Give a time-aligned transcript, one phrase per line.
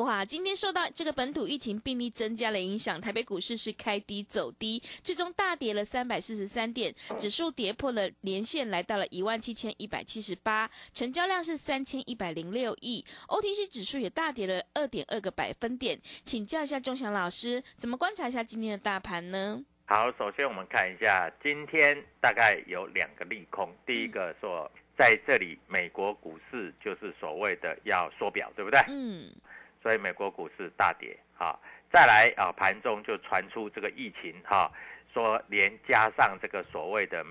[0.00, 16.00] 哇，今天受到这个本土疫情病例增加的影响，台北股市是开低走低，最终大跌了三百四十三点，指数跌破了连线，来到了一万七千一百七十八，成交量是三千一百零六亿，OTC 指数也大跌了二点二个百分点。
[16.24, 19.62] 请教一下钟祥老师，怎么观察一下今天的大盘呢？
[19.86, 28.78] 好，首先我们看一下今天大概有两个利空，第一个说在这里美国股市就是所谓的要缩表，对不对？
[28.86, 29.32] 嗯，
[29.82, 31.58] 所以美国股市大跌啊、
[31.90, 34.70] 再来啊，盘中就传出这个疫情哈、
[35.12, 37.24] 说连加上这个所谓的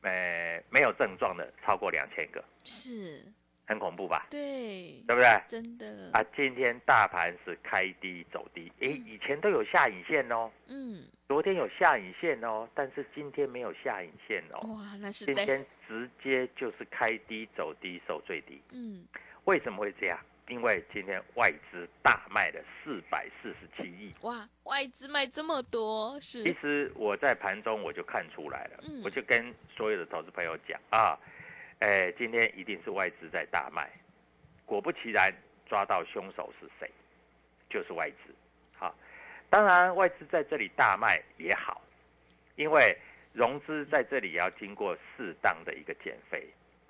[0.00, 3.22] 呃没有症状的超过两千个，是，
[3.66, 4.26] 很恐怖吧？
[4.30, 5.42] 对，对不对？
[5.46, 19.06] 真的，啊，今天大盘是开低走低，诶，以前都有下影线哦，嗯，昨天有下影线哦，但是今天没有下影线哦，哇，那是对，今天直接就是开低走低收最低，嗯，
[19.44, 20.18] 为什么会这样？
[20.48, 24.12] 因为今天外资大卖了四百四十七亿。
[24.20, 31.18] 哇，外资卖这么多是，其是，实我在盘中我就看出来了，嗯我就跟所有的投资朋友讲啊，
[31.80, 33.90] 哎，今天一定是外资在大卖。
[34.66, 35.32] 果不其然，
[35.66, 36.90] 抓到凶手是谁？
[37.70, 38.34] 就是外资。
[38.76, 38.94] 好，
[39.48, 41.82] 当然外资在这里大卖也好，
[42.56, 42.96] 因为
[43.32, 46.46] 融资在这里也要经过适当的一个减肥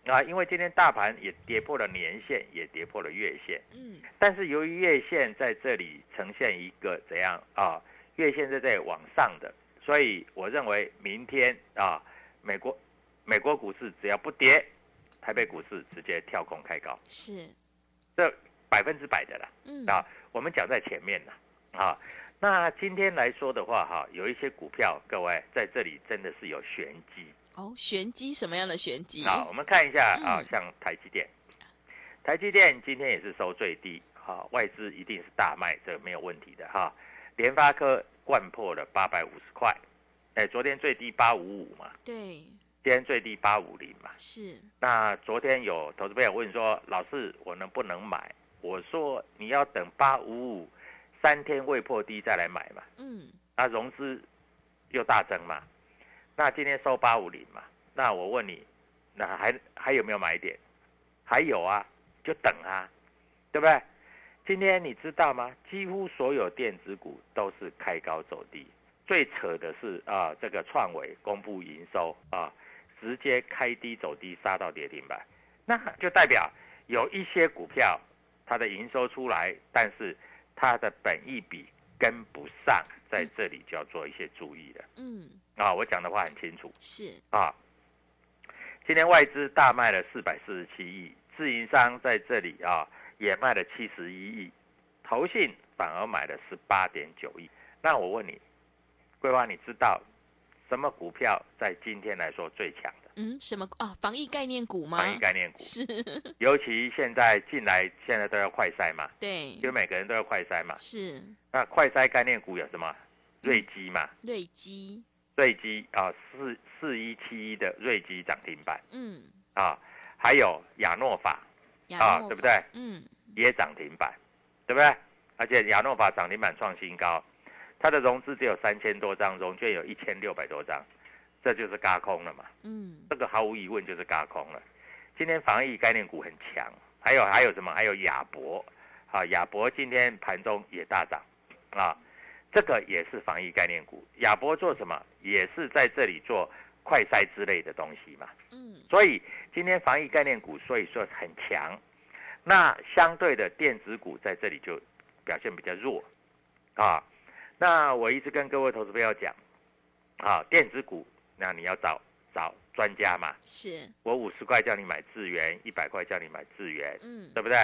[0.07, 0.23] 啊。
[0.23, 3.61] 因为今天大盘也跌破了年线，也跌破了月线。
[3.73, 7.81] 嗯，但是由于月线在这里呈现一个怎样啊？
[8.17, 12.01] 月线在这里往上的，所以我认为明天啊，
[12.43, 12.79] 美国
[13.25, 14.65] 美国股市只要不跌，
[15.21, 17.49] 台北股市直接跳空开高，是，
[18.17, 18.33] 这
[18.69, 20.05] 百分之百的啦嗯，啊！
[20.31, 21.33] 我们讲在前面了
[21.73, 21.99] 啊。
[22.39, 27.27] 那今天来说的话哈，有一些股票，各位在这里真的是有玄机
[27.57, 29.25] 哦，玄机什么样的玄机？
[29.25, 29.47] 好。
[29.49, 31.29] 我们看一下啊嗯，像台积电，
[32.23, 36.93] 台积电今天也是收最低，哈、外资一定是大卖，这个没有问题的哈。
[37.37, 39.77] 联发科灌破了八百五十块，
[40.35, 42.43] 哎，昨天最低八五五嘛，对，
[42.83, 44.11] 今天最低八五零嘛。
[44.19, 48.35] 是，那昨天有投资朋友问说，老师我能不能买？
[48.61, 50.69] 我说你要等八五五
[51.23, 52.83] 三天未破低再来买嘛。
[52.97, 54.23] 嗯，那融资
[54.91, 55.63] 又大增嘛，
[56.37, 57.63] 那今天收八五零嘛，
[57.95, 58.65] 那我问你，
[59.15, 60.59] 那还还有没有买点？
[61.25, 61.87] 还有啊，
[62.25, 62.89] 就等啊，
[63.53, 63.81] 对不对？
[64.47, 65.55] 今天你知道吗？
[65.71, 68.67] 几乎所有电子股都是开高走低，
[69.07, 72.53] 最扯的是啊，这个创维公布营收啊，
[73.01, 75.25] 直接开低走低，杀到跌停板，
[75.65, 76.51] 那就代表
[76.89, 77.99] 有一些股票
[78.45, 80.15] 它的营收出来，但是
[80.57, 81.65] 它的本益比
[82.05, 85.73] 跟不上，在这里就要做一些注意了嗯，啊！
[85.73, 87.51] 我讲的话很清楚是，啊。
[88.87, 92.87] 今天外资大卖了四百四十七亿，自营商在这里啊
[93.17, 94.53] 也卖了七十一亿，
[95.03, 97.49] 投信反而买了十八点九亿。
[97.81, 98.39] 那我问你，
[99.19, 99.99] 桂花，你知道
[100.69, 103.04] 什么股票在今天来说最强的？
[103.17, 103.97] 嗯，什么啊？
[104.01, 104.99] 防疫概念股吗？
[104.99, 105.87] 防疫概念股，是，
[106.39, 109.51] 尤其现在进来，现在都要快筛嘛，对。
[109.53, 110.77] 因，为每个人都要快筛嘛。
[110.79, 111.23] 是。
[111.53, 112.95] 那快筛概念股有什么？
[113.43, 115.05] 瑞基嘛，瑞基，
[115.37, 118.81] 瑞基啊，四四一七一的瑞基涨停板。
[118.91, 119.23] 嗯，
[119.53, 119.79] 啊，
[120.17, 121.41] 还有亚诺法。
[121.89, 122.65] 亚诺法啊对不对？
[122.73, 123.05] 嗯，
[123.37, 124.15] 也涨停板，
[124.67, 124.97] 对不对？
[125.37, 127.23] 而且亚诺法涨停板创新高，
[127.79, 130.83] 它的融资只有三千多张，融券有一千六百多张，
[131.45, 132.45] 这就是嘎空了嘛。
[132.63, 134.63] 嗯，这个毫无疑问就是嘎空了。
[135.19, 137.73] 今天防疫概念股很强，还有还有什么？
[137.75, 138.65] 还有亚博，
[139.13, 141.23] 啊，亚博今天盘中也大涨，
[141.71, 141.95] 啊，
[142.51, 144.03] 这个也是防疫概念股。
[144.21, 145.01] 亚博做什么？
[145.21, 146.51] 也是在这里做
[146.83, 148.29] 快筛之类的东西嘛。
[148.51, 149.23] 嗯，所以
[149.55, 151.79] 今天防疫概念股所以说很强，
[152.43, 154.81] 那相对的电子股在这里就
[155.25, 156.03] 表现比较弱，
[156.75, 157.03] 啊，
[157.59, 159.33] 那我一直跟各位投资朋友讲，
[160.19, 162.01] 啊，电子股那你要找
[162.35, 167.57] 找专家嘛，是，我五十块叫你买智源，一百块叫你买智源，嗯，对不对？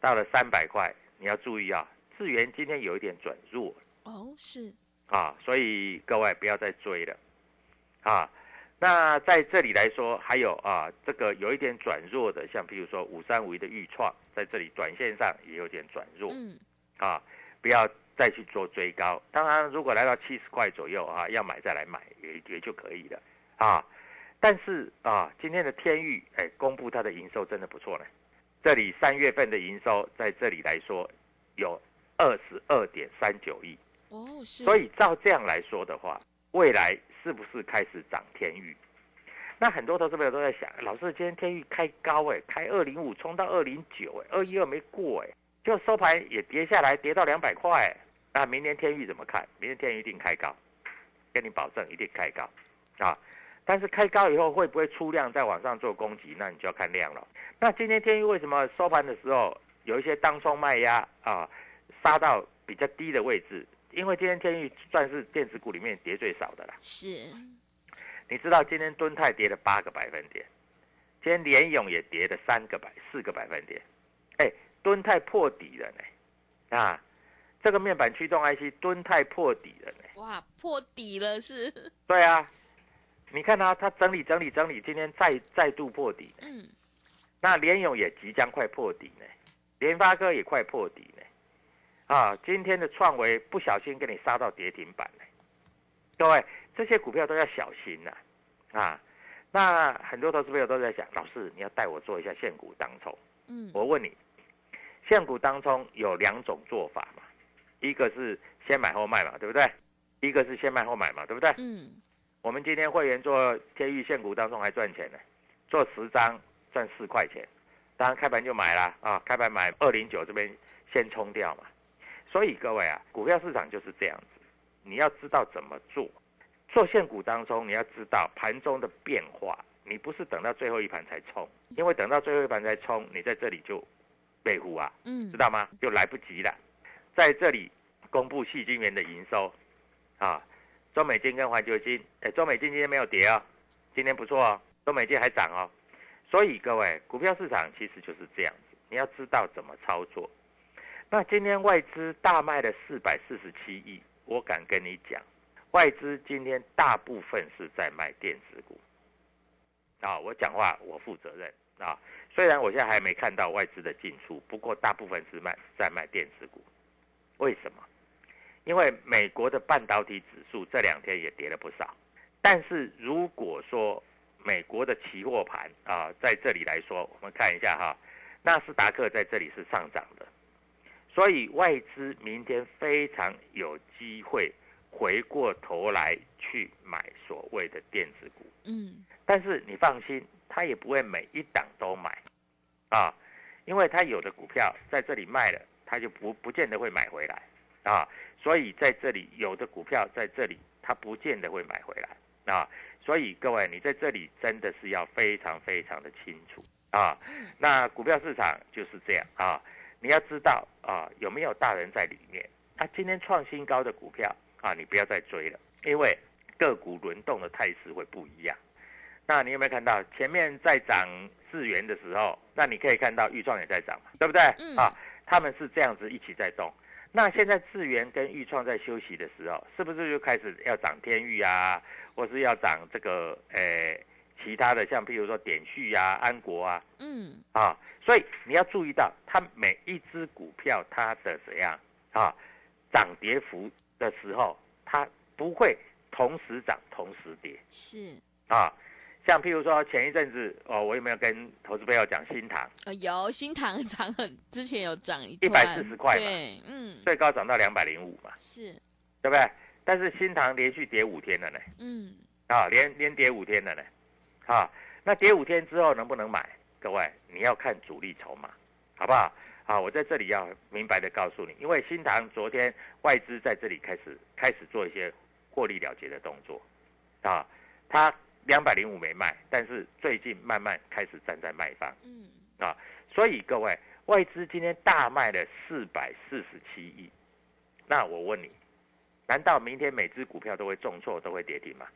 [0.00, 1.88] 到了三百块，你要注意啊，
[2.18, 3.74] 智源今天有一点转弱。
[4.04, 4.72] 哦，是，
[5.06, 7.16] 啊，所以各位不要再追了，
[8.02, 8.30] 啊。
[8.80, 16.30] 那在这里来说，还有啊，这个有一点转弱的，像譬如说五三五一的预创，在这里短线上也有点转弱。
[16.34, 16.58] 嗯，
[16.98, 17.22] 啊，
[17.62, 19.20] 不要再去做追高。
[19.30, 23.22] 当然，如果来到七十块左右啊，要买再来买也也就可以了
[23.56, 23.84] 啊。
[24.40, 28.04] 但是啊，今天的天域哎，公布它的营收真的不错呢。
[28.62, 31.10] 这里三月份的营收在这里来说
[31.56, 31.80] 有
[32.16, 33.76] 二十二点三九亿，
[34.08, 36.20] 哦，是，所以照这样来说的话，
[36.52, 38.76] 未来是不是开始涨天域？
[39.58, 45.28] 那很多投资朋友都在想，老师今天天域开高哎，开二零五冲到二零九哎，二一二没过哎，
[45.64, 47.96] 就收盘也跌下来，跌到两百块哎。
[48.34, 49.46] 那明天天域怎么看？
[49.58, 50.54] 明天天域一定开高，
[51.32, 52.48] 跟你保证一定开高
[52.98, 53.16] 啊！
[53.64, 56.34] 但是开高以后会不会出量再往上做攻击？
[56.36, 57.26] 那你就要看量了。
[57.58, 61.48] 那今天天域为什么收盘的时候有一些当冲卖压啊，
[62.02, 63.66] 杀到比较低的位置？
[63.92, 66.74] 因为今天天域算是电子股里面跌最少的啦。
[66.82, 67.08] 是，
[68.28, 70.44] 你知道今天敦泰跌了八个百分点，
[71.22, 73.80] 今天联勇也跌了三个百四个百分点，
[74.38, 74.52] 哎，
[74.84, 77.02] 敦泰破底了呢，啊，
[77.62, 81.72] 这个面板驱动 IC 敦泰破底了呢，哇，破底了，是，
[82.06, 82.48] 对啊，
[83.32, 86.68] 你看它它整理整理整理，今天再再度破底，嗯，
[87.40, 89.24] 那联勇也即将快破底呢，
[89.78, 91.22] 联发科也快破底呢，
[92.14, 95.24] 啊，今天的创维不小心给你杀到跌停板呢，
[96.18, 96.44] 各位
[96.76, 98.12] 这些股票都要小心呐、
[98.72, 99.00] 啊，
[99.50, 103.16] 那很多投资朋友都在想，老师你要带我做一下现股当冲，
[103.46, 104.14] 嗯，我问你，
[105.08, 107.22] 现股当中有两种做法嘛，
[107.80, 109.64] 一个是先买后卖嘛，对不对？
[110.20, 111.52] 一个是先卖后买嘛，对不对？
[111.58, 111.90] 嗯，
[112.40, 115.18] 我们今天会员做天域现股当中还赚钱呢，
[115.68, 116.40] 做十张
[116.72, 117.46] 赚四块钱，
[117.96, 120.50] 当然开盘就买啦啊，开盘买二零九这边
[120.92, 121.64] 先冲掉嘛。
[122.32, 124.40] 所以各位啊，股票市场就是这样子，
[124.82, 126.08] 你要知道怎么做。
[126.68, 133.86] 做现股当中，你要知道盘中的变化，你不是等到最后一盘才冲，因为等到最后一盘才冲，你在这里就
[134.44, 135.66] 被呼啊，嗯知，道吗？
[135.80, 136.54] 就来不及了。
[137.16, 137.70] 在这里
[138.10, 139.52] 公布细晶圆的营收，
[140.18, 140.40] 啊，
[140.94, 143.42] 中美金跟环球金，哎，中美金今天没有跌哦，
[143.94, 145.68] 今天不错哦，中美金还涨哦。
[146.30, 150.28] 所以各位，股票市场其实就是这样子，你要知道怎么操作。
[151.08, 155.22] 那今天外资大卖了四百四十七亿，我敢跟你讲，
[155.70, 158.78] 外资今天大部分是在卖电子股。
[160.00, 161.96] 啊，我讲话我负责任啊。
[162.34, 166.62] 虽然我现在还没看到外资的进出，不过大部分是卖在卖电子股。
[167.38, 167.82] 为什么？
[168.64, 171.94] 因为美国的半导体指数这两天也跌了不少，
[172.40, 174.02] 但是如果说
[174.42, 177.96] 美国的期货盘啊，在这里来说，我们看一下哈，
[178.42, 180.26] 纳斯达克在这里是上涨的，
[181.12, 184.50] 所以外资明天非常有机会
[184.90, 188.46] 回过头来去买所谓的电子股。
[188.64, 192.16] 嗯，但是你放心，他也不会每一档都买，
[192.90, 193.12] 啊，
[193.64, 197.42] 因为他有的股票在这里卖了，他就不不见得会买回来，
[197.82, 198.08] 啊，
[198.40, 202.68] 所以在这里有的股票在这里他不见得会买回来，啊，
[203.04, 206.62] 所以各位你在这里真的是要非常非常的清楚。
[206.92, 207.18] 啊，
[207.58, 209.26] 那股票市场就是这样。
[209.34, 209.60] 啊，
[209.98, 216.16] 你要知道啊有没有大人在里面，啊，今天创新高的股票啊，你不要再追了，因为
[216.56, 218.56] 个股轮动的态势会不一样。
[219.26, 221.08] 那你有没有看到前面在涨
[221.50, 224.42] 智元的时候，那你可以看到豫创也在涨嘛，对不对？
[224.58, 224.92] 嗯啊，
[225.24, 226.72] 他们是这样子一起在动。
[227.10, 231.80] 那现在智源跟豫创在休息的时候，是不是就开始要涨天域啊，
[232.14, 233.98] 或是要涨这个呃
[234.42, 241.78] 其他的像譬如说点旭啊、安国啊嗯，啊，所以你要注意到，它每一只股票它的怎样
[242.12, 242.34] 啊
[242.92, 245.74] 涨跌幅的时候，它不会
[246.10, 248.16] 同时涨同时跌是，
[248.48, 248.70] 啊。
[249.26, 258.72] 像譬如说前一阵子哦，我有没有跟投资朋友讲新塘呃，有新塘 涨很，之前有涨一一百四十块嘛对，嗯，最高涨到两百零五嘛，是，
[259.22, 259.50] 对不对？
[259.84, 262.14] 但是新塘连续跌五天了呢，嗯，
[262.48, 263.82] 啊，连连跌五天了呢，
[264.46, 264.70] 啊，
[265.02, 266.46] 那跌五天之后能不能买？
[266.78, 268.50] 各位你要看主力筹码，
[268.94, 269.32] 好不好？
[269.64, 275.10] 啊，我在这里要明白的告诉你，因为新塘昨天外资在这里开始开始做一些
[275.50, 276.60] 获利了结的动作，
[277.22, 277.46] 啊，
[277.88, 278.14] 它
[278.46, 282.76] 两百零五没卖，但是最近慢慢开始站在卖方，嗯，啊，
[283.12, 287.10] 所以各位外资今天大卖了四百四十七亿，
[287.86, 288.50] 那我问你，
[289.26, 291.86] 难道明天每只股票都会重挫都会跌停吗？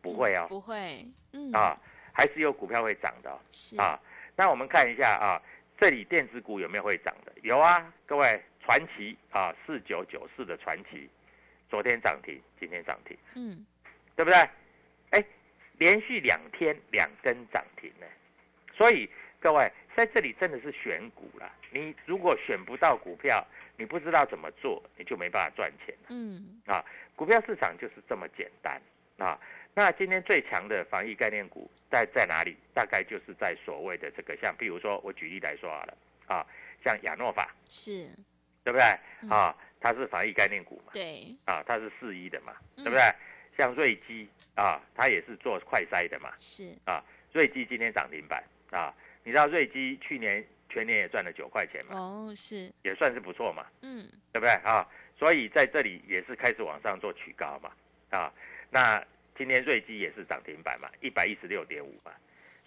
[0.00, 1.78] 不会哦，不会，嗯，啊，
[2.12, 3.98] 还是有股票会涨的哦、是，啊。
[4.34, 5.40] 那我们看一下啊，
[5.78, 7.32] 这里电子股有没有会涨的？
[7.42, 11.08] 有啊，各位，传奇啊，四九九四的传奇，
[11.70, 13.64] 昨天涨停，今天涨停，嗯，
[14.16, 14.48] 对不对？
[15.82, 18.06] 哎，连续两天两根涨停呢，
[18.74, 19.08] 所以
[19.40, 21.52] 各位在这里真的是选股了。
[21.70, 23.44] 你如果选不到股票，
[23.76, 26.06] 你不知道怎么做，你就没办法赚钱了。
[26.10, 26.84] 嗯，啊，
[27.16, 28.80] 股票市场就是这么简单
[29.18, 29.38] 啊。
[29.74, 32.56] 那今天最强的防疫概念股在在哪里？
[32.74, 35.96] 大概就是在所谓的这个，像比如说我举例来说好了
[36.26, 36.46] 啊，
[36.84, 38.06] 像亚诺法，是，
[38.62, 38.84] 对不对？
[39.22, 43.02] 嗯啊，它是防疫概念股嘛，对，啊，它是四一的嘛，嗯对不对？
[43.56, 48.94] 像瑞基啊，它也是做快筛的嘛，是，啊，瑞基今天涨停板啊，
[49.24, 54.88] 你知道瑞基去年全年也赚了九块钱嘛，哦，是，也算是不错嘛，嗯，对不对啊？
[55.18, 57.70] 所以在这里也是开始往上做取高嘛，
[58.10, 58.32] 啊，
[58.70, 59.04] 那
[59.36, 62.12] 今天瑞基也是涨停板嘛，一百一十六点五嘛，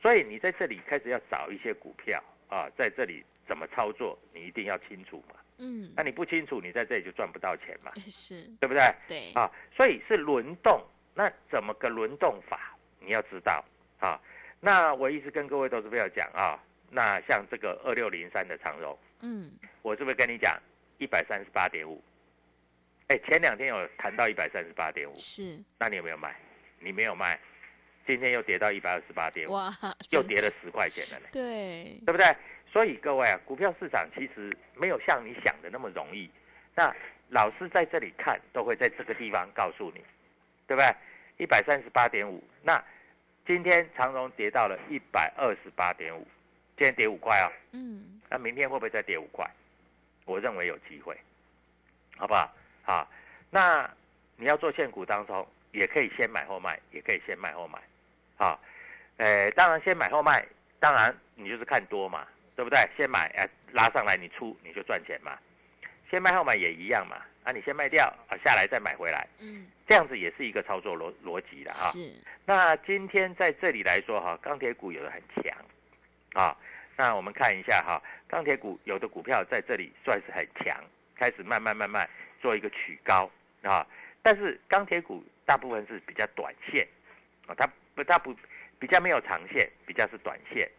[0.02, 5.36] 所以你在这里开始要找一些股票啊，在这里怎么操作，你一定要清楚嘛。
[5.58, 8.96] 嗯，那你不清楚，你在这里就赚不到钱嘛，是，对不对？
[9.08, 10.82] 对，啊，所以是轮动，
[11.14, 12.76] 那怎么个轮动法？
[13.00, 13.64] 你要知道
[14.00, 14.20] 啊。
[14.60, 16.60] 那我一直跟各位投资朋友讲啊，
[16.90, 20.60] 那像这个二六零三的长荣，嗯，我是不是跟你讲
[20.98, 22.04] 一百三十八点五？
[23.08, 26.36] 哎，前两天有谈到一百三十八点五，是，那你有没有买？
[26.80, 27.40] 你没有卖，
[28.08, 29.72] 今天又跌到一百二十八点五，哇，
[30.12, 32.36] 又跌了十块钱了呢，对，对不对？
[32.76, 36.30] 所以各位啊，股票市场其实没有像你想的那么容易。
[36.76, 36.94] 那
[37.30, 40.04] 老师在这里看，都会在这个地方告诉你，
[40.68, 40.94] 对不对？
[41.38, 42.84] 一百三十八点五，那
[43.48, 46.28] 今天长荣跌到了一百二十八点五，
[46.76, 49.50] 今天跌五块啊、嗯，那明天会不会再跌五块？
[50.26, 51.18] 我认为有机会，
[52.18, 52.54] 好不好？
[52.84, 53.10] 好，
[53.52, 53.90] 那
[54.36, 57.80] 你要做现股当中，也可以先买后卖，也可以先卖后买，
[58.36, 58.60] 啊，
[59.16, 60.46] 呃，当然先买后卖，
[60.82, 62.80] 当然你就是看多嘛，对不对？
[62.96, 65.38] 先买，哎、拉上来你出你就赚钱嘛，
[66.10, 71.92] 先卖后买也一样嘛，啊，你先卖掉，啊，下来再买回来，嗯，这样子也是一个操作逻逻辑的哈。
[71.92, 72.14] 是，
[72.46, 75.58] 那今天在这里来说哈，钢铁股有的很强，
[76.34, 76.58] 啊，
[76.96, 80.82] 那我们看一下哈，钢铁股有的股票在这里算是很强，
[81.16, 82.10] 开始慢慢慢慢
[82.42, 83.30] 做一个取高。
[83.64, 83.84] 啊，
[84.22, 86.88] 但是钢铁股大部分是比较短线。
[87.48, 88.36] 啊，它不它不
[88.78, 90.70] 比较没有长线，比较是短线，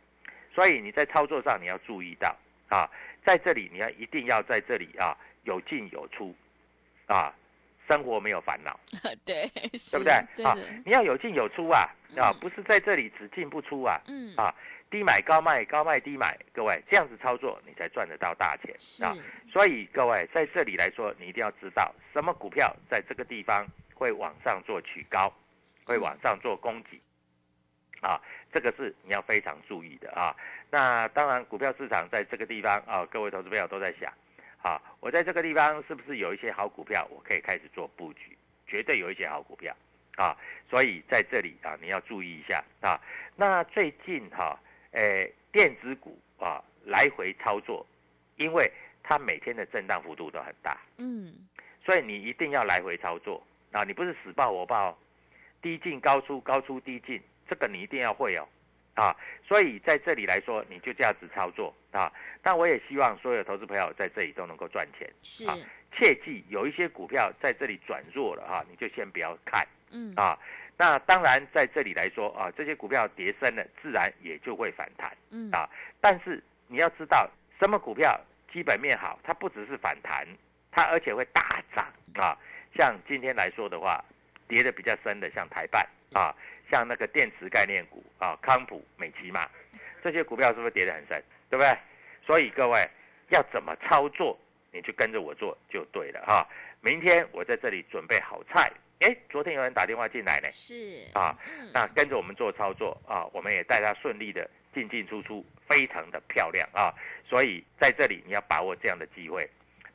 [0.56, 2.34] 所以你在操作上你要注意到
[2.70, 2.90] 啊，
[3.26, 6.34] 在这里你要一定要在这里啊有进有出
[7.04, 7.30] 啊，
[7.86, 8.80] 生活没有烦恼。
[9.26, 10.44] 对，对对不对？
[10.44, 11.86] 啊，你要有进有出啊，
[12.16, 14.52] 啊嗯，不是在这里只进不出啊，嗯，啊
[14.88, 18.74] 低买高卖，高卖低买，各位这样子操作，你才赚得到大钱，
[19.06, 19.14] 啊。
[19.52, 25.30] 所以各位在这里来说，你一定要知道什么股票在这个地方会往上做取高，
[25.84, 26.98] 会往上做供给，
[28.00, 28.20] 啊，
[28.52, 30.34] 这个是你要非常注意的啊。
[30.70, 34.12] 那当然，股票市场在这个地方啊，各位投资朋友都在想，
[34.62, 38.36] 啊，我在这个地方是不是有一些好股票，我可以开始做布局？
[38.66, 39.74] 绝对有一些好股票
[40.16, 40.36] 啊，
[40.68, 43.00] 所以在这里啊，你要注意一下啊。
[43.36, 44.58] 那最近哈、
[44.90, 47.86] 诶、电子股啊来回操作，
[48.36, 48.70] 因为
[49.04, 51.32] 它每天的震荡幅度都很大，嗯，
[51.84, 53.84] 所以你一定要来回操作啊！
[53.84, 54.98] 你不是死抱我抱哦，
[55.62, 58.46] 低进高出，高出低进，这个你一定要会哦
[58.94, 59.16] 啊！
[59.46, 62.12] 所以在这里来说，你就这样子操作啊。
[62.42, 65.56] 但我也希望所有投资朋友在这里都能够赚钱，是，啊
[65.92, 70.38] 切记有一些股票在这里转弱了哈、你就先不要看嗯，啊。
[70.78, 75.10] 那当然在这里来说啊，这些股票跌深了，自然也就会反弹。
[75.30, 75.68] 嗯，啊
[76.00, 78.18] 但是你要知道，什么股票
[78.52, 80.26] 基本面好，它不只是反弹，
[80.70, 82.36] 它而且会大涨啊。
[82.76, 84.04] 像今天来说的话，
[84.46, 86.34] 跌的比较深的，像台办啊，
[86.70, 89.48] 像那个电池概念股啊，康普、美奇嘛
[90.02, 91.22] 这些股票是不是跌得很深？
[91.50, 91.76] 对不对？
[92.24, 92.88] 所以各位
[93.30, 94.38] 要怎么操作，
[94.72, 96.46] 你就跟着我做就对了哈。
[96.80, 98.70] 明天我在这里准备好菜。
[99.00, 101.36] 哎，昨天有人打电话进来呢，是啊，
[101.74, 106.94] 那跟着我们做操作啊，我们也带他顺利的进进出出，非常的漂亮啊。
[107.28, 109.48] 所以在这里你要把握这样的机会。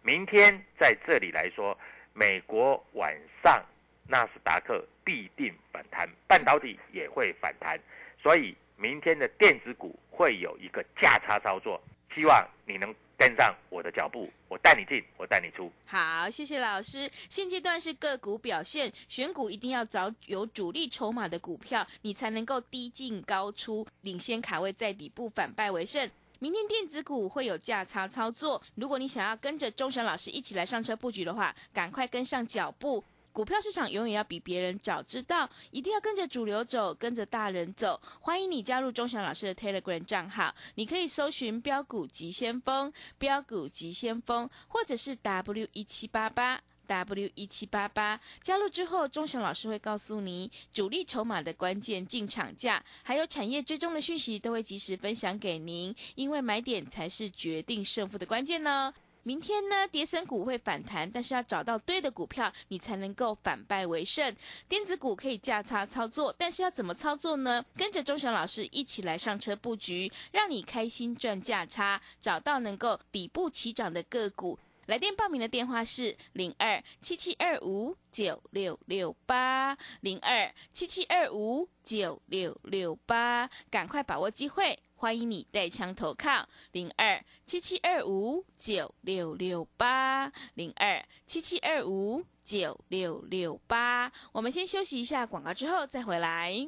[0.04, 1.78] 明天在这里来说，
[2.14, 3.64] 美国晚上
[4.08, 7.80] 纳斯达克必定反弹，半导体也会反弹，
[8.22, 11.82] 所以明天的电子股会有一个价差操作，
[12.14, 12.94] 希望你能。
[13.18, 15.72] 跟上我的脚步，我带你进，我带你出。
[15.86, 17.08] 好，谢谢老师。
[17.30, 26.10] 现阶段是个股表现，选股一定要找有主力筹码的股票，你才能够低进高出，领先卡位在底部，反败为胜。
[26.40, 33.04] 明天电子股会有价差操作，如果你想要跟着钟祥老师一起来上车布局的话，赶快跟上脚步。
[33.34, 38.00] 股票市场永远要比别人早知道，一定要跟着主流走，跟着大人走。
[38.20, 48.20] 欢迎你加入钟祥老师的 Telegram 账号，你可以搜寻“标股急先锋”、“标股急先锋”，或者是 W 一七八八 W 一七八八。
[48.42, 55.96] 加入之后，钟祥老师会告诉你主力筹码的关键进场价，还有产业追踪的讯息，都会及时分享给您。
[56.16, 58.94] 因为买点才是决定胜负的关键呢。
[59.24, 64.36] 明天呢，跌升股会反弹，但是要找到对的股票，你才能够反败为胜。
[64.68, 67.64] 电子股可以价差操作，但是要怎么操作呢？
[67.76, 74.58] 跟着钟祥老师一起来上车布局，让你开心赚价差，找到能够底部起涨的个股。
[74.92, 84.78] 来电报名的电话是零二七七二五九六六八零二七七二五九六六八，赶快把握机会。
[84.96, 94.12] 欢迎你带枪投靠零二七七二五九六六八零二七七二五九六六八。
[94.34, 96.68] 我们先休息一下广告，之后再回来。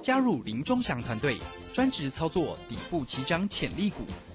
[0.00, 1.38] 加入林中祥团队，
[1.74, 4.04] 专职操作底部起涨潜力股，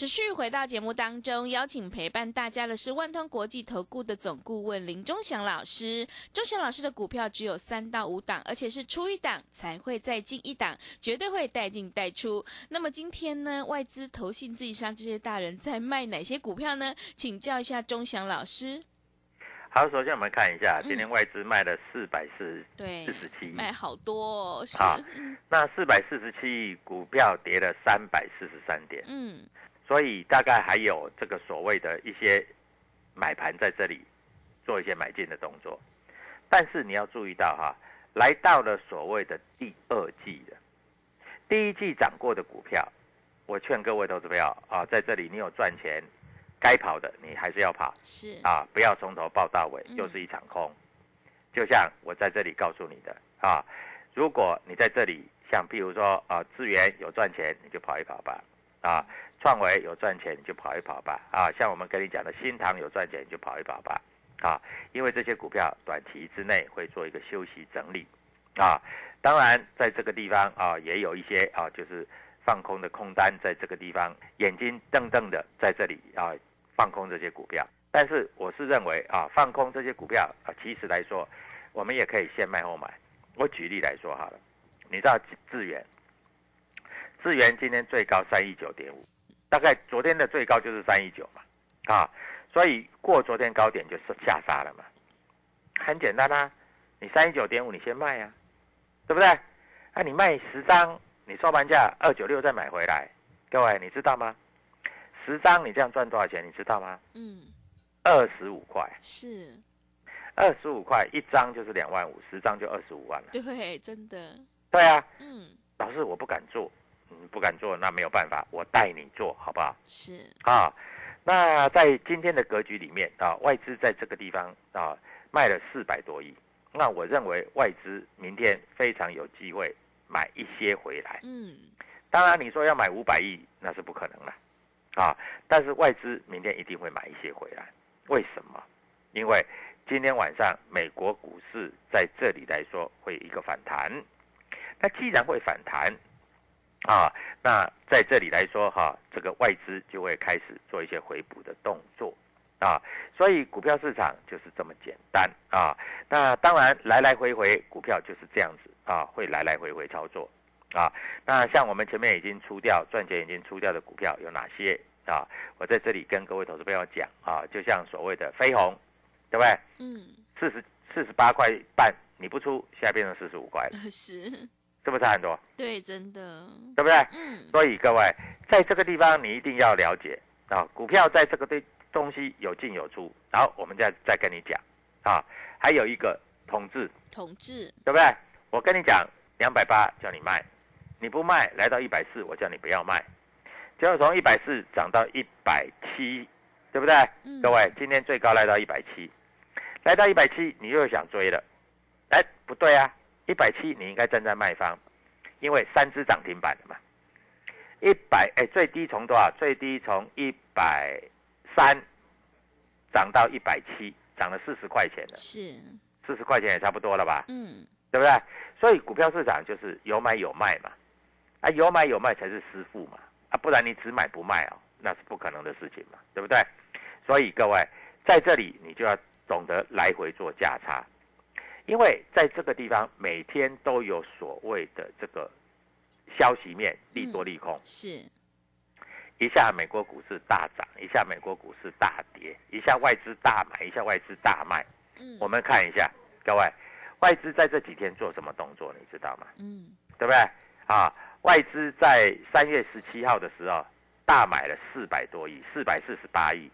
[0.00, 6.06] 持续回到节目当中，邀请陪伴大家的是万通国际投顾的总顾问林忠祥老师。
[6.32, 12.42] 忠祥老师的股票只有三到五档，而且是出一档才会再进一档，绝对会带进带出。
[12.70, 16.94] 那么今天呢，外资、投信、自己上这些大人在卖哪些股票呢？
[17.14, 18.82] 请教一下忠祥老师。
[19.68, 24.60] 好，首先我们看一下，今天外资卖了四百四对四十七亿，卖好多。
[24.60, 24.98] 哦好，
[25.50, 29.04] 那四百四十七亿股票跌了三百四十三点。
[29.06, 29.44] 嗯。
[29.90, 32.46] 所以大概还有这个所谓的一些
[33.12, 34.00] 买盘在这里
[34.64, 35.76] 做一些买进的动作，
[36.48, 37.74] 但是你要注意到哈，
[38.14, 40.56] 来到了所谓的第二季的，
[41.48, 42.86] 第一季涨过的股票，
[43.46, 46.00] 我劝各位投资票啊，在这里你有赚钱，
[46.60, 48.38] 该跑的你还是要跑，是。
[48.44, 50.72] 啊，不要从头报到尾，又是一场空。
[51.52, 53.60] 就像我在这里告诉你的啊，
[54.14, 58.40] 如果你在这里像譬如说啊，资源有赚钱，你就跑一跑吧，
[58.82, 59.04] 啊。
[59.40, 63.98] 创维有赚钱你就跑一跑吧，啊，像我们跟你讲的新塘有赚钱你就跑一跑吧，
[64.42, 64.60] 啊，
[64.92, 68.06] 因为这些股票短期之内会做一个休息整理，
[68.56, 68.80] 啊，
[69.22, 72.06] 当然在这个地方啊也有一些啊就是
[72.44, 76.34] 放空的空单在这个地方眼睛瞪瞪的在这里啊
[76.76, 81.26] 放空这些股票，但是我是认为啊放空这些股票啊其实来说
[81.72, 82.92] 我们也可以先卖后买，
[83.36, 84.38] 我举例来说好了，
[84.90, 85.18] 你知道
[85.50, 85.82] 智源，
[87.22, 89.02] 智源今天最高三一九点五。
[89.50, 91.42] 大概昨天的最高就是三一九嘛，
[91.92, 92.08] 啊，
[92.52, 94.84] 所以过昨天高点就是下杀了嘛，
[95.84, 96.50] 很简单啊，
[97.00, 98.32] 你三一九点五你先卖呀，
[99.06, 99.28] 对不对？
[99.92, 103.10] 啊你卖十张，你收盘价二九六再买回来，
[103.50, 104.34] 各位你知道吗？
[105.26, 106.46] 十张你这样赚多少钱？
[106.46, 106.98] 你知道吗？
[107.14, 107.42] 嗯，
[108.04, 108.88] 二十五块。
[109.02, 109.52] 是，
[110.36, 113.28] 二十五块一张就是两万五，十张就二十五万了。
[113.32, 114.38] 对，真的。
[114.70, 115.04] 对啊。
[115.18, 115.50] 嗯。
[115.78, 116.70] 老师，我不敢做。
[117.10, 119.76] 你不敢做，那没有办法，我带你做好不好？
[119.84, 120.72] 是啊，
[121.24, 124.96] 那在今天的格局里面啊，外资在这个地方啊
[125.32, 126.34] 卖了四百多亿，
[126.72, 129.74] 那我认为外资明天非常有机会
[130.06, 131.18] 买一些回来。
[131.24, 131.56] 嗯，
[132.10, 134.34] 当然你说要买五百亿那是不可能了，
[134.94, 135.16] 啊，
[135.48, 137.68] 但是外资明天一定会买一些回来。
[138.06, 138.62] 为什么？
[139.12, 139.44] 因为
[139.88, 143.90] 今天晚上美国股市在这里来说会一个反弹，
[144.78, 145.92] 那既然会反弹。
[146.88, 147.12] 啊，
[147.42, 152.14] 那在这里来说哈，这个外资就会开始做一些回补的动作
[152.58, 152.80] 啊，
[153.16, 155.76] 所以股票市场就是这么简单啊。
[156.08, 160.28] 那当然来来回回股票就是这样子啊，会来来回回操作
[160.72, 160.90] 啊。
[161.26, 165.26] 那像我们前面已经出掉赚钱已经出掉的股票有哪些啊？
[165.58, 168.74] 我在这里跟各位投资朋友讲啊，就像所谓的飞鸿，
[169.30, 169.58] 对不对？
[169.78, 170.00] 嗯，
[170.38, 170.64] 四十
[170.94, 174.48] 四十八块半你不出，现在变成四十五块了， 是，
[174.84, 175.38] 是不是差很多？
[175.56, 176.94] 对，真的，对不对？
[177.12, 178.02] 嗯，所以各位
[178.50, 181.62] 在这个地方你一定要了解啊，股票在这个对
[181.92, 184.60] 东西有进有出，然后我们再再跟你讲
[185.02, 185.24] 啊，
[185.58, 188.04] 还有一个统治，同志，对不对？
[188.50, 189.06] 我跟你讲，
[189.38, 190.44] 两百八叫你卖，
[190.98, 193.04] 你不卖，来到一百四，我叫你不要卖，
[193.80, 195.66] 结果从一百四涨到一百
[195.96, 196.26] 七，
[196.72, 196.94] 对不对？
[197.24, 199.10] 嗯各位，今天最高来到一百七，
[199.84, 201.42] 来到一百七，你又想追了，
[202.08, 202.92] 哎，不对啊，
[203.30, 204.76] 一百七你应该站在卖方，
[205.38, 206.74] 因为三只涨停板的嘛，
[207.78, 209.30] 一百哎最低从多少？
[209.38, 211.00] 最低从一百
[211.54, 211.80] 三
[212.92, 215.54] 涨到一百七，涨了四十块钱了，是，
[216.04, 217.24] 四十块钱也差不多了吧？
[217.28, 218.12] 嗯，对不对？
[218.58, 220.72] 所以股票市场就是有买有卖嘛，
[221.40, 226.36] 啊，有买有卖才是师傅嘛，啊，不然你只买不卖哦，那是不可能的事情嘛，对不对？
[227.06, 227.64] 所以各位
[228.04, 230.84] 在这里你就要懂得来回做价差，
[231.70, 235.30] 因为在这个地方每天都有所谓的这个
[236.18, 238.04] 消息面利多利空，是，
[239.18, 244.66] 一下美国股市大涨，一下美国股市大跌，一下外资大买，一下外资大卖。
[244.98, 245.88] 嗯，我们看一下，
[246.24, 246.44] 各位，
[247.02, 249.28] 外资在这几天做什么动作，你知道吗？
[249.38, 250.18] 嗯，对不对？
[250.66, 253.64] 啊，外资在三月十七号的时候
[254.04, 256.50] 大买了四百多亿，四百四十八亿，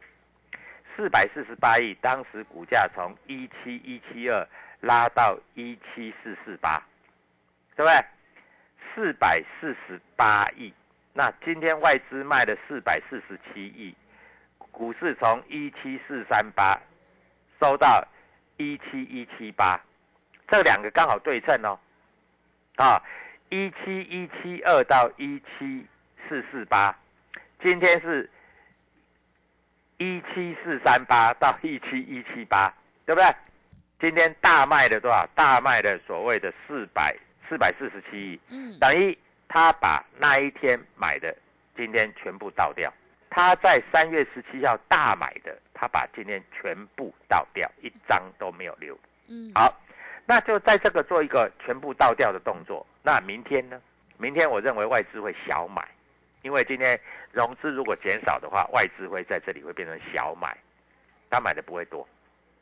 [0.95, 4.47] 四百四十八亿，当时股价从一七一七二
[4.81, 6.83] 拉到一七四四八，
[7.75, 8.05] 对不对？
[8.95, 10.73] 四百四十八亿，
[11.13, 13.95] 那今天外资卖了四百四十七亿，
[14.71, 16.81] 股市从一七四三八
[17.61, 18.03] 收到
[18.57, 19.79] 一七一七八，
[20.49, 21.79] 这两个刚好对称哦，
[22.77, 23.03] 啊，
[23.51, 25.87] 一七一七二到一七
[26.27, 26.97] 四四八，
[27.63, 28.31] 今天是
[29.99, 32.73] 一七四三八到一七一七八，
[33.05, 33.31] 对不对？
[33.99, 35.27] 今天大卖的多少？
[35.35, 37.17] 大卖的所谓的四百
[37.49, 39.17] 四百四十七亿，嗯，等于
[39.49, 41.35] 他把那一天买的
[41.75, 42.93] 今天全部倒掉。
[43.31, 48.99] 他在三月十七号大买的，他把今天全部倒掉，一张都没有留。
[49.29, 49.75] 嗯，好，
[50.27, 52.87] 那就在这个做一个全部倒掉的动作。
[53.03, 53.81] 那明天呢？
[54.19, 55.87] 明天我认为外资会小买，
[56.43, 56.99] 因为今天
[57.33, 60.57] 融资如果减少的话，外资会在这里会变成小买，
[61.31, 62.07] 他买的不会多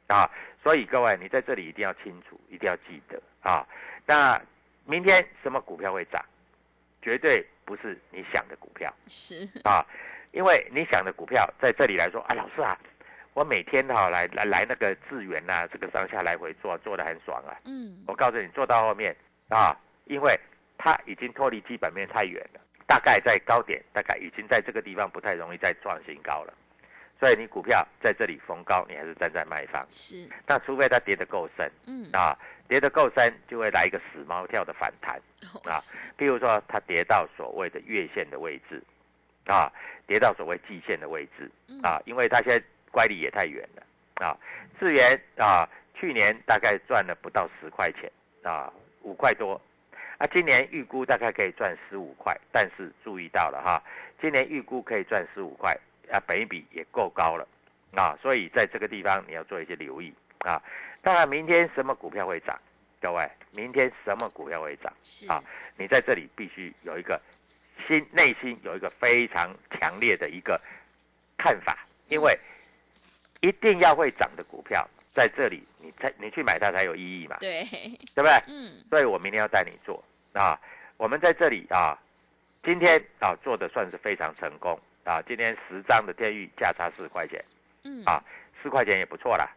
[0.08, 0.30] 啊。
[0.62, 3.66] 所以各位，你在这里一定要清楚，一定要记得啊。
[4.06, 4.40] 那
[4.84, 6.24] 明天什么股票会涨？
[7.02, 9.84] 绝对不是你想的股票是，啊，
[10.32, 12.74] 因为你想的股票在这里来说，啊，老师啊，
[13.34, 17.52] 我每天哈、来来来那个智源呐、这个上下来回做，做的很爽啊。
[17.66, 19.14] 嗯，我告诉你，做到后面
[19.50, 20.34] 啊，因为
[20.78, 26.54] 它已经脱离基本面太远了，大概在高点，大概已经在这个地方不太容易再创新高了。
[27.24, 29.82] 所以你股票在这里逢高，你还是站在卖方。
[29.88, 32.36] 是，那除非它跌得够深嗯，啊，
[32.68, 35.16] 跌得够深，就会来一个死猫跳的反弹。
[35.64, 35.80] 啊
[36.18, 38.82] 譬如说，它跌到所谓的月线的位置，
[39.46, 39.72] 啊，
[40.06, 44.36] 跌到所谓季线的位置，嗯啊，因为它现在乖离也太远了，啊，
[44.78, 49.58] 智源啊，去年大概赚了不到十块钱，啊，五块多，
[50.18, 53.82] 啊，今年预估大概可以赚十五块，但是注意到了哈，
[54.20, 55.74] 今年预估可以赚十五块，
[56.14, 57.44] 啊，本益比也够高了，
[57.94, 60.62] 啊，所以在这个地方你要做一些留意啊。
[61.02, 62.56] 当然，明天什么股票会涨？
[63.00, 64.92] 各位，明天什么股票会涨？
[65.02, 65.42] 是，好
[65.76, 67.20] 你在这里必须有一个
[67.88, 70.60] 心内心有一个非常强烈的一个
[71.36, 72.38] 看法，因为
[73.40, 77.64] 一定要会涨的股票，在这里你才你去买它才有意义嘛，对，
[78.14, 78.32] 对不对？
[78.46, 80.56] 嗯，所以我明天要带你做啊，
[80.96, 81.98] 我们在这里啊，
[82.62, 87.42] 今天啊做的算是非常成功啊，今天十张的天域价差四块钱，
[87.84, 88.22] 嗯，啊
[88.62, 89.48] 四块钱也不错啦，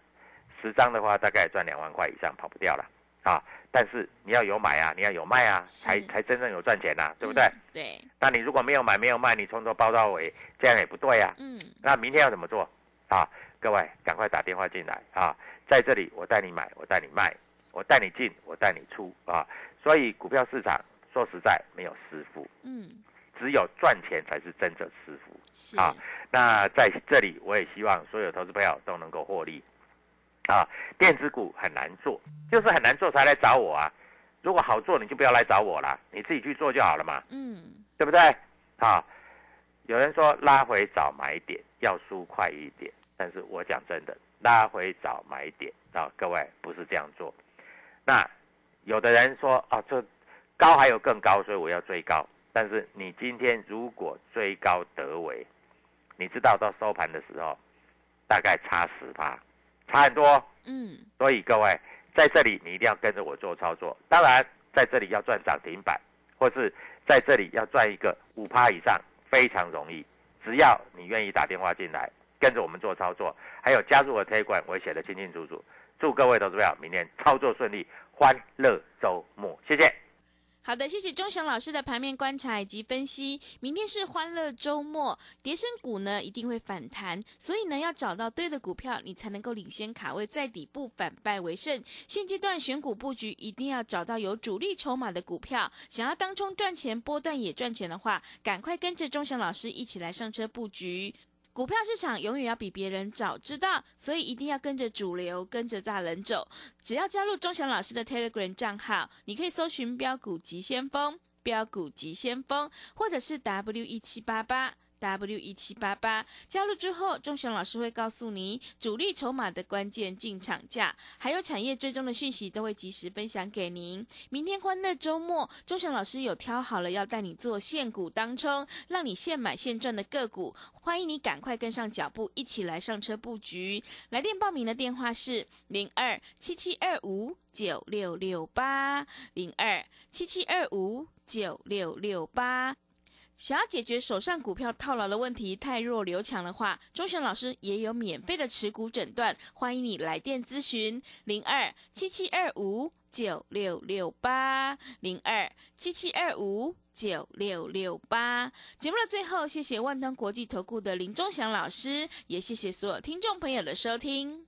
[0.61, 2.85] 十张的话大概赚两万块以上，跑不掉了
[3.23, 3.41] 啊。
[3.71, 7.43] 但是你要有买啊，你要有卖啊，才才真正有赚钱呐、对不对？
[7.43, 7.53] 嗯？
[7.73, 11.33] 对，那你如果没有买没有卖，你从头包到尾，这样也不对啊。
[11.37, 12.67] 嗯，那明天要怎么做
[13.07, 13.27] 啊？
[13.59, 15.35] 各位赶快打电话进来啊！
[15.67, 17.35] 在这里我带你买，我带你卖，
[17.71, 19.45] 我带你进，我带你出啊！
[19.83, 20.79] 所以股票市场
[21.11, 22.87] 说实在没有师傅，嗯，
[23.39, 25.36] 只有赚钱才是真正师傅。
[25.57, 25.91] 是，啊
[26.29, 29.61] 那在这里，我也希望所有投资朋友都能够获利。
[30.47, 30.65] 啊，
[30.97, 33.91] 电子股很难做，就是很难做才来找我啊。
[34.41, 38.19] 如果好做，你就不要来找我啦，你自己去做就好了嘛，嗯，对不对？
[38.77, 39.03] 啊，
[39.87, 47.33] 有人说拉回找买点要输快一点，但是我讲真的，拉回找买点啊，各位不是这样做。
[48.05, 48.25] 那
[48.85, 50.01] 有的人说啊，这
[50.55, 52.25] 高还有更高，所以我要追高。
[52.59, 55.45] 但是你今天如果追高得为，
[56.15, 57.55] 你知道到收盘的时候
[58.27, 59.37] 大概差十趴，
[59.87, 60.43] 差很多。
[60.65, 61.79] 嗯，所以各位
[62.15, 63.95] 在这里你一定要跟着我做操作。
[64.09, 64.43] 当然
[64.73, 66.01] 在这里要赚涨停板，
[66.35, 66.73] 或是
[67.07, 70.03] 在这里要赚一个五趴以上，非常容易。
[70.43, 75.63] 只要你愿意打电话进来，跟着我们做操作，还有加入我推广，我写的清清楚楚。
[75.99, 79.93] 祝各位投资友明天操作顺利，欢乐周末，谢谢。
[80.67, 83.39] 好的，谢谢钟祥老师的盘面观察以及分析。
[83.61, 91.81] 明天是欢乐周末，叠升股呢一定会反弹，所以呢要找到对的股票，你才能够领先卡位，在底部反败为胜。
[92.05, 101.15] 现阶段选股布局一定要找到有主力筹码的股票，想要当冲赚钱、波段也赚钱的话，赶快跟着钟祥老师一起来上车布局。
[101.57, 106.47] 股票市场永远要比别人早知道，所以一定要跟着主流，跟着大人走。
[106.83, 114.75] 只要加入钟祥老师的 Telegram 账号，你可以搜寻“标股急先锋”、“标股急先锋”，或者是 W 一七八八。
[114.99, 124.05] W 一七八八加入之后，钟祥老师会告诉你主力筹码的关键进场价，还有产业追踪的讯息都会及时分享给您。
[124.29, 133.83] 明天欢乐周末，钟祥老师有挑好了要带你做现股当冲，让你现买现赚的个股，欢迎你赶快跟上脚步，一起来上车布局。
[134.09, 142.75] 来电报名的电话是零二七七二五九六六八零二七七二五九六六八。
[143.37, 158.51] 想要解决手上股票套牢的问题，太弱留强的话，钟祥老师也有免费的持股诊断，欢迎你来电咨询零二七七二五九六六八零二七七二五九六六八。
[158.79, 164.47] 节目的最后，谢谢万通国际投顾的林钟祥老师，也谢谢所有听众朋友的收听。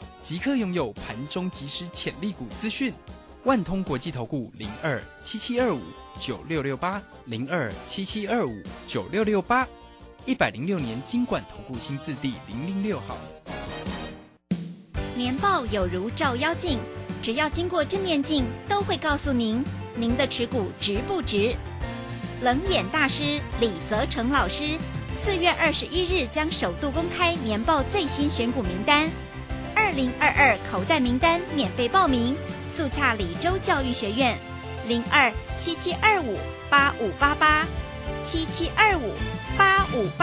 [0.23, 2.93] 即刻拥有盘中即时潜力股资讯，
[3.43, 5.81] 万通国际投顾零二七七二五
[6.19, 9.67] 九六六八零二七七二五九六六八，
[10.25, 13.17] 一百零六年经管投顾新字第零零六号。
[15.15, 16.79] 年报有如照妖镜，
[17.21, 19.63] 只要经过正面镜，都会告诉您
[19.95, 21.55] 您的持股值不值。
[22.43, 24.77] 冷眼大师李泽成老师，
[25.17, 29.09] 四月二十一日将首度公开年报最新选股名单。
[29.75, 32.35] 二零二二口袋名单免费报名，
[32.75, 34.37] 速洽李州教育学院，
[34.87, 36.37] 零二七七二五
[36.69, 37.65] 八五八八
[38.21, 39.13] 七七二五
[39.57, 40.19] 八五八。